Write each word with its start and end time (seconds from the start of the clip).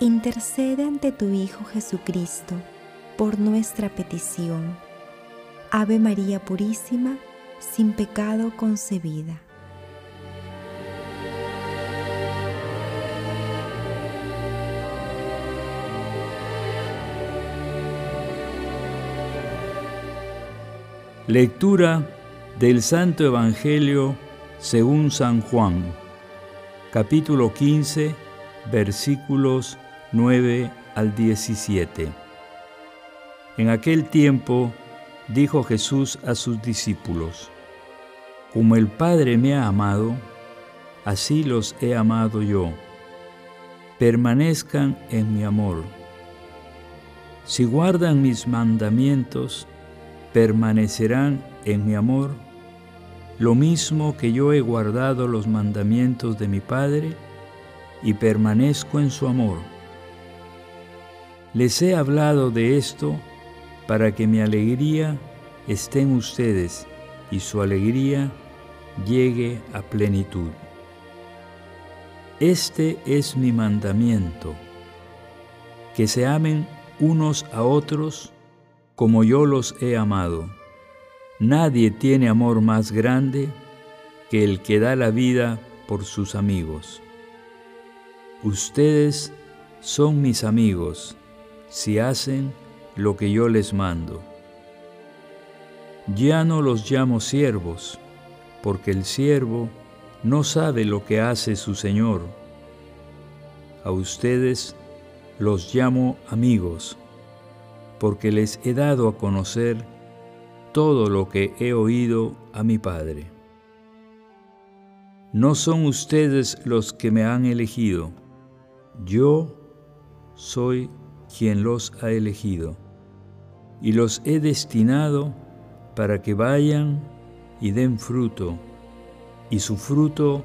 intercede 0.00 0.84
ante 0.84 1.10
tu 1.10 1.30
Hijo 1.30 1.64
Jesucristo 1.64 2.54
por 3.16 3.38
nuestra 3.38 3.88
petición. 3.88 4.76
Ave 5.70 5.98
María 5.98 6.38
Purísima, 6.38 7.16
sin 7.60 7.92
pecado 7.92 8.52
concebida. 8.56 9.40
Lectura 21.26 22.06
del 22.58 22.82
Santo 22.82 23.24
Evangelio 23.24 24.14
según 24.58 25.10
San 25.10 25.40
Juan, 25.40 25.84
capítulo 26.92 27.52
15, 27.52 28.14
versículos 28.70 29.76
9 30.16 30.70
al 30.94 31.14
17. 31.14 32.10
En 33.58 33.68
aquel 33.68 34.06
tiempo 34.06 34.72
dijo 35.28 35.62
Jesús 35.62 36.18
a 36.24 36.34
sus 36.34 36.62
discípulos, 36.62 37.50
Como 38.54 38.76
el 38.76 38.88
Padre 38.88 39.36
me 39.36 39.54
ha 39.54 39.66
amado, 39.66 40.14
así 41.04 41.44
los 41.44 41.76
he 41.82 41.94
amado 41.94 42.40
yo. 42.40 42.70
Permanezcan 43.98 44.96
en 45.10 45.34
mi 45.34 45.44
amor. 45.44 45.84
Si 47.44 47.64
guardan 47.64 48.22
mis 48.22 48.48
mandamientos, 48.48 49.66
permanecerán 50.32 51.44
en 51.66 51.84
mi 51.84 51.94
amor, 51.94 52.30
lo 53.38 53.54
mismo 53.54 54.16
que 54.16 54.32
yo 54.32 54.54
he 54.54 54.62
guardado 54.62 55.28
los 55.28 55.46
mandamientos 55.46 56.38
de 56.38 56.48
mi 56.48 56.60
Padre 56.60 57.12
y 58.02 58.14
permanezco 58.14 58.98
en 58.98 59.10
su 59.10 59.28
amor. 59.28 59.75
Les 61.54 61.80
he 61.82 61.94
hablado 61.94 62.50
de 62.50 62.76
esto 62.76 63.16
para 63.86 64.14
que 64.14 64.26
mi 64.26 64.40
alegría 64.40 65.18
esté 65.68 66.00
en 66.00 66.14
ustedes 66.14 66.86
y 67.30 67.40
su 67.40 67.62
alegría 67.62 68.30
llegue 69.06 69.60
a 69.72 69.82
plenitud. 69.82 70.50
Este 72.40 72.98
es 73.06 73.36
mi 73.36 73.52
mandamiento, 73.52 74.54
que 75.94 76.06
se 76.06 76.26
amen 76.26 76.66
unos 77.00 77.46
a 77.52 77.62
otros 77.62 78.32
como 78.94 79.24
yo 79.24 79.46
los 79.46 79.74
he 79.80 79.96
amado. 79.96 80.50
Nadie 81.38 81.90
tiene 81.90 82.28
amor 82.28 82.60
más 82.60 82.92
grande 82.92 83.48
que 84.30 84.44
el 84.44 84.60
que 84.60 84.80
da 84.80 84.96
la 84.96 85.10
vida 85.10 85.58
por 85.86 86.04
sus 86.04 86.34
amigos. 86.34 87.02
Ustedes 88.42 89.32
son 89.80 90.22
mis 90.22 90.44
amigos 90.44 91.16
si 91.76 91.98
hacen 91.98 92.54
lo 92.94 93.18
que 93.18 93.30
yo 93.30 93.50
les 93.50 93.74
mando. 93.74 94.22
Ya 96.14 96.42
no 96.42 96.62
los 96.62 96.90
llamo 96.90 97.20
siervos, 97.20 97.98
porque 98.62 98.92
el 98.92 99.04
siervo 99.04 99.68
no 100.22 100.42
sabe 100.42 100.86
lo 100.86 101.04
que 101.04 101.20
hace 101.20 101.54
su 101.54 101.74
Señor. 101.74 102.22
A 103.84 103.90
ustedes 103.90 104.74
los 105.38 105.74
llamo 105.74 106.16
amigos 106.30 106.96
porque 108.00 108.32
les 108.32 108.58
he 108.64 108.72
dado 108.72 109.06
a 109.06 109.18
conocer 109.18 109.84
todo 110.72 111.10
lo 111.10 111.28
que 111.28 111.52
he 111.58 111.74
oído 111.74 112.34
a 112.54 112.62
mi 112.62 112.78
Padre. 112.78 113.30
No 115.34 115.54
son 115.54 115.84
ustedes 115.84 116.56
los 116.64 116.94
que 116.94 117.10
me 117.10 117.24
han 117.24 117.44
elegido, 117.44 118.12
yo 119.04 119.54
soy 120.36 120.88
quien 121.36 121.62
los 121.62 121.92
ha 122.02 122.10
elegido, 122.10 122.76
y 123.82 123.92
los 123.92 124.22
he 124.24 124.40
destinado 124.40 125.34
para 125.94 126.22
que 126.22 126.34
vayan 126.34 127.00
y 127.60 127.72
den 127.72 127.98
fruto, 127.98 128.56
y 129.50 129.58
su 129.58 129.76
fruto 129.76 130.44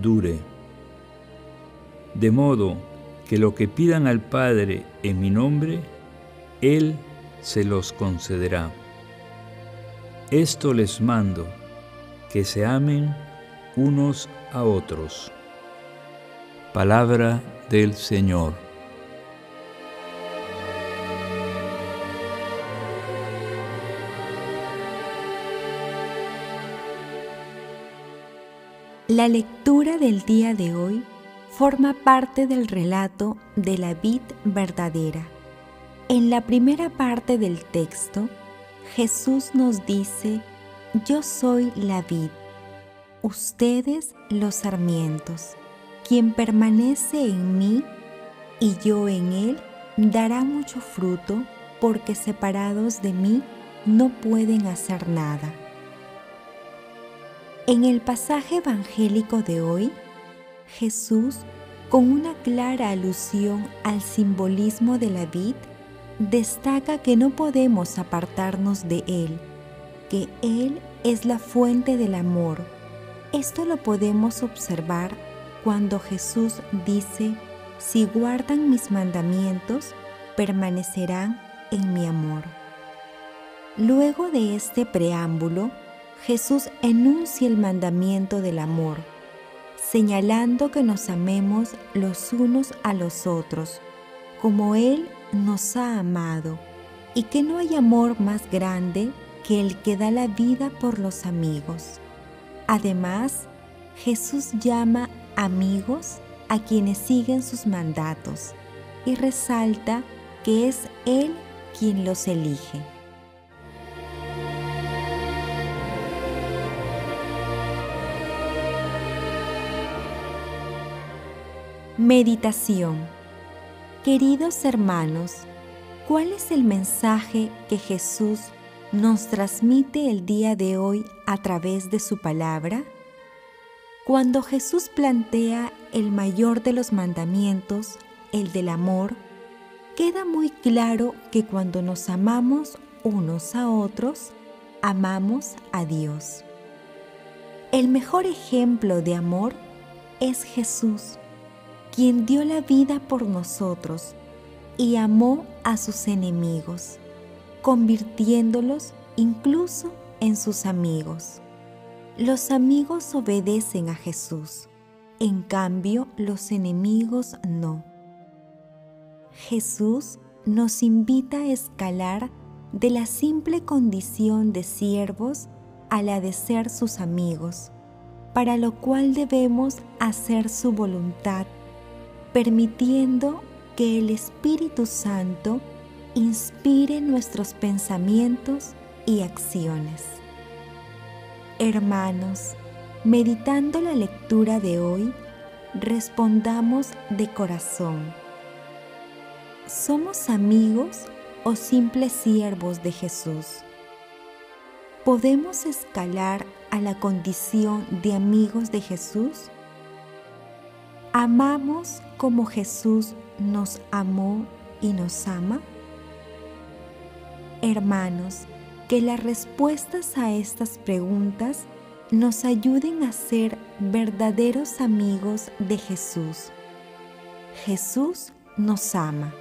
dure. 0.00 0.38
De 2.14 2.30
modo 2.30 2.76
que 3.28 3.38
lo 3.38 3.54
que 3.54 3.68
pidan 3.68 4.06
al 4.06 4.20
Padre 4.20 4.84
en 5.02 5.20
mi 5.20 5.30
nombre, 5.30 5.80
él 6.60 6.96
se 7.42 7.64
los 7.64 7.92
concederá. 7.92 8.70
Esto 10.30 10.72
les 10.74 11.00
mando, 11.00 11.46
que 12.32 12.44
se 12.44 12.64
amen 12.64 13.14
unos 13.76 14.28
a 14.52 14.62
otros. 14.62 15.30
Palabra 16.72 17.40
del 17.68 17.94
Señor. 17.94 18.69
La 29.10 29.26
lectura 29.26 29.98
del 29.98 30.22
día 30.22 30.54
de 30.54 30.72
hoy 30.72 31.02
forma 31.50 31.94
parte 31.94 32.46
del 32.46 32.68
relato 32.68 33.36
de 33.56 33.76
la 33.76 33.94
vid 33.94 34.20
verdadera 34.44 35.26
en 36.10 36.28
la 36.28 36.40
primera 36.40 36.90
parte 36.90 37.38
del 37.38 37.64
texto, 37.64 38.28
Jesús 38.94 39.50
nos 39.54 39.86
dice, 39.86 40.40
yo 41.04 41.22
soy 41.22 41.72
la 41.74 42.02
vid, 42.02 42.30
ustedes 43.22 44.14
los 44.28 44.56
sarmientos. 44.56 45.54
Quien 46.08 46.32
permanece 46.32 47.26
en 47.26 47.58
mí 47.58 47.84
y 48.58 48.76
yo 48.78 49.08
en 49.08 49.32
él, 49.32 49.58
dará 49.96 50.42
mucho 50.42 50.80
fruto, 50.80 51.44
porque 51.80 52.16
separados 52.16 53.02
de 53.02 53.12
mí 53.12 53.42
no 53.86 54.08
pueden 54.08 54.66
hacer 54.66 55.08
nada. 55.08 55.52
En 57.70 57.84
el 57.84 58.00
pasaje 58.00 58.56
evangélico 58.56 59.42
de 59.42 59.62
hoy, 59.62 59.92
Jesús, 60.66 61.36
con 61.88 62.10
una 62.10 62.34
clara 62.42 62.90
alusión 62.90 63.64
al 63.84 64.00
simbolismo 64.00 64.98
de 64.98 65.08
la 65.08 65.24
vid, 65.24 65.54
destaca 66.18 66.98
que 66.98 67.16
no 67.16 67.30
podemos 67.30 67.96
apartarnos 68.00 68.88
de 68.88 69.04
Él, 69.06 69.38
que 70.08 70.26
Él 70.42 70.80
es 71.04 71.24
la 71.24 71.38
fuente 71.38 71.96
del 71.96 72.16
amor. 72.16 72.58
Esto 73.32 73.64
lo 73.64 73.76
podemos 73.76 74.42
observar 74.42 75.12
cuando 75.62 76.00
Jesús 76.00 76.54
dice, 76.84 77.36
si 77.78 78.04
guardan 78.04 78.68
mis 78.68 78.90
mandamientos, 78.90 79.94
permanecerán 80.36 81.40
en 81.70 81.94
mi 81.94 82.04
amor. 82.04 82.42
Luego 83.76 84.28
de 84.28 84.56
este 84.56 84.86
preámbulo, 84.86 85.70
Jesús 86.24 86.68
enuncia 86.82 87.48
el 87.48 87.56
mandamiento 87.56 88.42
del 88.42 88.58
amor, 88.58 88.98
señalando 89.82 90.70
que 90.70 90.82
nos 90.82 91.08
amemos 91.08 91.70
los 91.94 92.34
unos 92.34 92.74
a 92.82 92.92
los 92.92 93.26
otros, 93.26 93.80
como 94.42 94.74
Él 94.74 95.08
nos 95.32 95.76
ha 95.76 95.98
amado 95.98 96.58
y 97.14 97.22
que 97.24 97.42
no 97.42 97.56
hay 97.56 97.74
amor 97.74 98.20
más 98.20 98.42
grande 98.50 99.10
que 99.46 99.60
el 99.60 99.78
que 99.78 99.96
da 99.96 100.10
la 100.10 100.26
vida 100.26 100.70
por 100.78 100.98
los 100.98 101.24
amigos. 101.24 101.98
Además, 102.66 103.46
Jesús 103.96 104.50
llama 104.60 105.08
amigos 105.36 106.18
a 106.48 106.58
quienes 106.58 106.98
siguen 106.98 107.42
sus 107.42 107.66
mandatos 107.66 108.52
y 109.06 109.14
resalta 109.14 110.02
que 110.44 110.68
es 110.68 110.80
Él 111.06 111.34
quien 111.78 112.04
los 112.04 112.28
elige. 112.28 112.99
Meditación 122.00 122.96
Queridos 124.04 124.64
hermanos, 124.64 125.34
¿cuál 126.08 126.32
es 126.32 126.50
el 126.50 126.64
mensaje 126.64 127.50
que 127.68 127.76
Jesús 127.76 128.40
nos 128.90 129.26
transmite 129.26 130.08
el 130.08 130.24
día 130.24 130.56
de 130.56 130.78
hoy 130.78 131.04
a 131.26 131.36
través 131.42 131.90
de 131.90 132.00
su 132.00 132.16
palabra? 132.16 132.84
Cuando 134.06 134.40
Jesús 134.40 134.88
plantea 134.88 135.74
el 135.92 136.10
mayor 136.10 136.62
de 136.62 136.72
los 136.72 136.90
mandamientos, 136.94 137.98
el 138.32 138.50
del 138.50 138.70
amor, 138.70 139.14
queda 139.94 140.24
muy 140.24 140.48
claro 140.48 141.14
que 141.30 141.44
cuando 141.44 141.82
nos 141.82 142.08
amamos 142.08 142.78
unos 143.04 143.54
a 143.54 143.68
otros, 143.68 144.30
amamos 144.80 145.52
a 145.70 145.84
Dios. 145.84 146.44
El 147.72 147.88
mejor 147.88 148.24
ejemplo 148.24 149.02
de 149.02 149.16
amor 149.16 149.52
es 150.20 150.44
Jesús, 150.44 151.18
quien 151.94 152.26
dio 152.26 152.44
la 152.44 152.60
vida 152.60 153.00
por 153.00 153.22
nosotros 153.26 154.14
y 154.76 154.96
amó 154.96 155.44
a 155.64 155.76
sus 155.76 156.08
enemigos, 156.08 156.98
convirtiéndolos 157.62 158.92
incluso 159.16 159.92
en 160.20 160.36
sus 160.36 160.66
amigos. 160.66 161.40
Los 162.16 162.50
amigos 162.50 163.14
obedecen 163.14 163.88
a 163.88 163.94
Jesús, 163.94 164.68
en 165.18 165.42
cambio 165.42 166.08
los 166.16 166.52
enemigos 166.52 167.36
no. 167.48 167.84
Jesús 169.32 170.18
nos 170.46 170.82
invita 170.82 171.38
a 171.38 171.46
escalar 171.46 172.30
de 172.72 172.90
la 172.90 173.06
simple 173.06 173.64
condición 173.64 174.52
de 174.52 174.62
siervos 174.62 175.48
a 175.88 176.02
la 176.02 176.20
de 176.20 176.32
ser 176.32 176.70
sus 176.70 177.00
amigos, 177.00 177.72
para 178.32 178.56
lo 178.56 178.80
cual 178.80 179.12
debemos 179.12 179.78
hacer 179.98 180.48
su 180.48 180.72
voluntad, 180.72 181.46
permitiendo 182.32 183.42
que 183.76 183.98
el 183.98 184.10
Espíritu 184.10 184.86
Santo 184.86 185.60
inspire 186.14 187.00
nuestros 187.00 187.54
pensamientos 187.54 188.70
y 189.06 189.22
acciones. 189.22 190.04
Hermanos, 191.58 192.54
meditando 193.04 193.80
la 193.80 193.94
lectura 193.94 194.60
de 194.60 194.80
hoy, 194.80 195.12
respondamos 195.74 196.88
de 197.10 197.32
corazón. 197.32 198.12
¿Somos 199.66 200.30
amigos 200.30 201.06
o 201.44 201.54
simples 201.54 202.12
siervos 202.12 202.82
de 202.82 202.92
Jesús? 202.92 203.46
¿Podemos 205.04 205.64
escalar 205.64 206.44
a 206.70 206.80
la 206.80 206.98
condición 206.98 207.86
de 208.02 208.14
amigos 208.14 208.70
de 208.70 208.80
Jesús? 208.80 209.50
¿Amamos 211.12 212.02
como 212.18 212.46
Jesús 212.46 213.14
nos 213.40 213.80
amó 213.90 214.46
y 214.80 214.92
nos 214.92 215.26
ama? 215.26 215.60
Hermanos, 217.62 218.42
que 218.88 219.00
las 219.00 219.20
respuestas 219.20 220.16
a 220.16 220.30
estas 220.30 220.78
preguntas 220.78 221.64
nos 222.12 222.44
ayuden 222.44 223.02
a 223.02 223.10
ser 223.10 223.58
verdaderos 223.80 224.80
amigos 224.80 225.50
de 225.58 225.78
Jesús. 225.78 226.50
Jesús 227.64 228.32
nos 228.56 228.94
ama. 228.94 229.34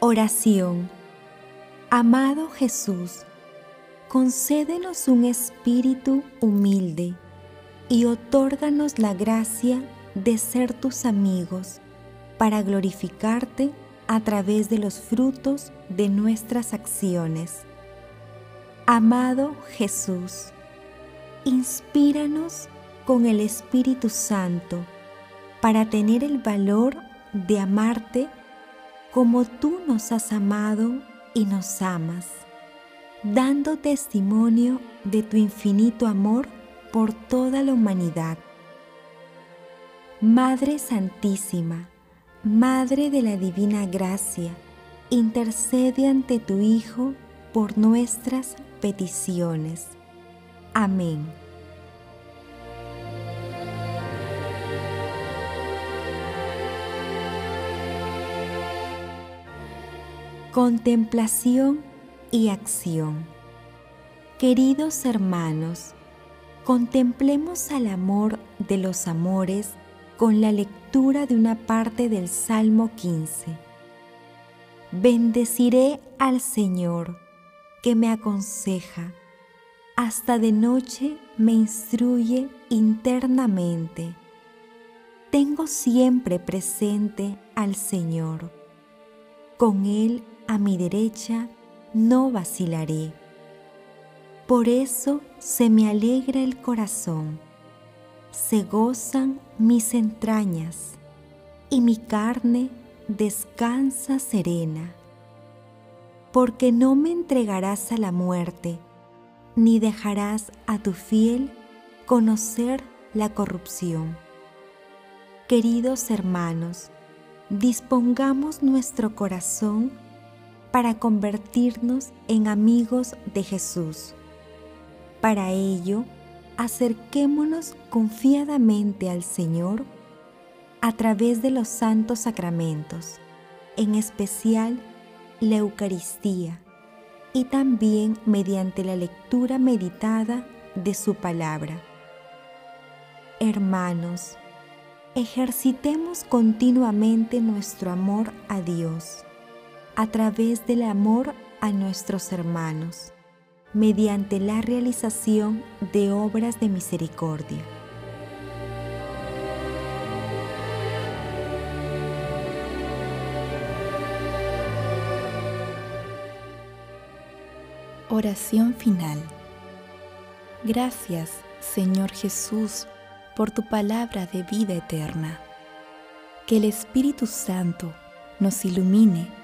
Oración. 0.00 1.03
Amado 1.96 2.48
Jesús, 2.48 3.20
concédenos 4.08 5.06
un 5.06 5.24
espíritu 5.24 6.24
humilde 6.40 7.14
y 7.88 8.06
otórganos 8.06 8.98
la 8.98 9.14
gracia 9.14 9.80
de 10.16 10.36
ser 10.36 10.72
tus 10.72 11.04
amigos 11.04 11.78
para 12.36 12.62
glorificarte 12.62 13.70
a 14.08 14.18
través 14.18 14.68
de 14.68 14.78
los 14.78 14.98
frutos 14.98 15.70
de 15.88 16.08
nuestras 16.08 16.74
acciones. 16.74 17.62
Amado 18.86 19.54
Jesús, 19.76 20.46
inspíranos 21.44 22.68
con 23.06 23.24
el 23.24 23.38
Espíritu 23.38 24.08
Santo 24.08 24.84
para 25.60 25.88
tener 25.88 26.24
el 26.24 26.38
valor 26.38 26.96
de 27.32 27.60
amarte 27.60 28.26
como 29.12 29.44
tú 29.44 29.78
nos 29.86 30.10
has 30.10 30.32
amado 30.32 31.13
y 31.34 31.44
nos 31.44 31.82
amas, 31.82 32.26
dando 33.22 33.76
testimonio 33.76 34.80
de 35.04 35.22
tu 35.22 35.36
infinito 35.36 36.06
amor 36.06 36.48
por 36.92 37.12
toda 37.12 37.62
la 37.62 37.72
humanidad. 37.72 38.38
Madre 40.20 40.78
Santísima, 40.78 41.88
Madre 42.44 43.10
de 43.10 43.22
la 43.22 43.36
Divina 43.36 43.84
Gracia, 43.86 44.52
intercede 45.10 46.08
ante 46.08 46.38
tu 46.38 46.60
Hijo 46.60 47.14
por 47.52 47.76
nuestras 47.76 48.56
peticiones. 48.80 49.86
Amén. 50.72 51.43
Contemplación 60.54 61.80
y 62.30 62.48
acción. 62.48 63.26
Queridos 64.38 65.04
hermanos, 65.04 65.94
contemplemos 66.62 67.72
al 67.72 67.88
amor 67.88 68.38
de 68.60 68.78
los 68.78 69.08
amores 69.08 69.70
con 70.16 70.40
la 70.40 70.52
lectura 70.52 71.26
de 71.26 71.34
una 71.34 71.56
parte 71.56 72.08
del 72.08 72.28
Salmo 72.28 72.92
15. 72.94 73.46
Bendeciré 74.92 75.98
al 76.20 76.40
Señor 76.40 77.18
que 77.82 77.96
me 77.96 78.12
aconseja, 78.12 79.12
hasta 79.96 80.38
de 80.38 80.52
noche 80.52 81.16
me 81.36 81.50
instruye 81.50 82.48
internamente. 82.68 84.14
Tengo 85.32 85.66
siempre 85.66 86.38
presente 86.38 87.36
al 87.56 87.74
Señor. 87.74 88.52
Con 89.56 89.86
Él 89.86 90.22
a 90.46 90.58
mi 90.58 90.76
derecha 90.76 91.48
no 91.92 92.30
vacilaré. 92.30 93.12
Por 94.46 94.68
eso 94.68 95.20
se 95.38 95.70
me 95.70 95.88
alegra 95.88 96.40
el 96.40 96.60
corazón, 96.60 97.38
se 98.30 98.62
gozan 98.62 99.40
mis 99.58 99.94
entrañas 99.94 100.92
y 101.70 101.80
mi 101.80 101.96
carne 101.96 102.68
descansa 103.08 104.18
serena, 104.18 104.92
porque 106.32 106.72
no 106.72 106.94
me 106.94 107.10
entregarás 107.10 107.92
a 107.92 107.96
la 107.96 108.12
muerte, 108.12 108.78
ni 109.56 109.78
dejarás 109.78 110.52
a 110.66 110.78
tu 110.78 110.92
fiel 110.92 111.50
conocer 112.06 112.82
la 113.14 113.30
corrupción. 113.30 114.16
Queridos 115.48 116.10
hermanos, 116.10 116.90
dispongamos 117.50 118.62
nuestro 118.62 119.14
corazón 119.14 120.03
para 120.74 120.98
convertirnos 120.98 122.08
en 122.26 122.48
amigos 122.48 123.14
de 123.32 123.44
Jesús. 123.44 124.12
Para 125.20 125.52
ello, 125.52 126.04
acerquémonos 126.56 127.76
confiadamente 127.90 129.08
al 129.08 129.22
Señor 129.22 129.84
a 130.80 130.90
través 130.90 131.42
de 131.42 131.52
los 131.52 131.68
santos 131.68 132.18
sacramentos, 132.18 133.20
en 133.76 133.94
especial 133.94 134.80
la 135.38 135.58
Eucaristía, 135.58 136.58
y 137.32 137.44
también 137.44 138.18
mediante 138.26 138.82
la 138.82 138.96
lectura 138.96 139.58
meditada 139.58 140.44
de 140.74 140.94
su 140.94 141.14
palabra. 141.14 141.80
Hermanos, 143.38 144.36
ejercitemos 145.14 146.24
continuamente 146.24 147.40
nuestro 147.40 147.92
amor 147.92 148.32
a 148.48 148.60
Dios 148.60 149.24
a 149.96 150.06
través 150.08 150.66
del 150.66 150.82
amor 150.82 151.34
a 151.60 151.70
nuestros 151.70 152.32
hermanos, 152.32 153.12
mediante 153.72 154.40
la 154.40 154.60
realización 154.60 155.62
de 155.92 156.10
obras 156.10 156.58
de 156.60 156.68
misericordia. 156.68 157.62
Oración 168.10 168.74
final. 168.74 169.18
Gracias, 170.64 171.32
Señor 171.60 172.10
Jesús, 172.12 172.86
por 173.34 173.50
tu 173.50 173.68
palabra 173.68 174.26
de 174.26 174.42
vida 174.44 174.74
eterna. 174.74 175.40
Que 176.46 176.58
el 176.58 176.64
Espíritu 176.64 177.26
Santo 177.26 177.92
nos 178.38 178.64
ilumine 178.64 179.43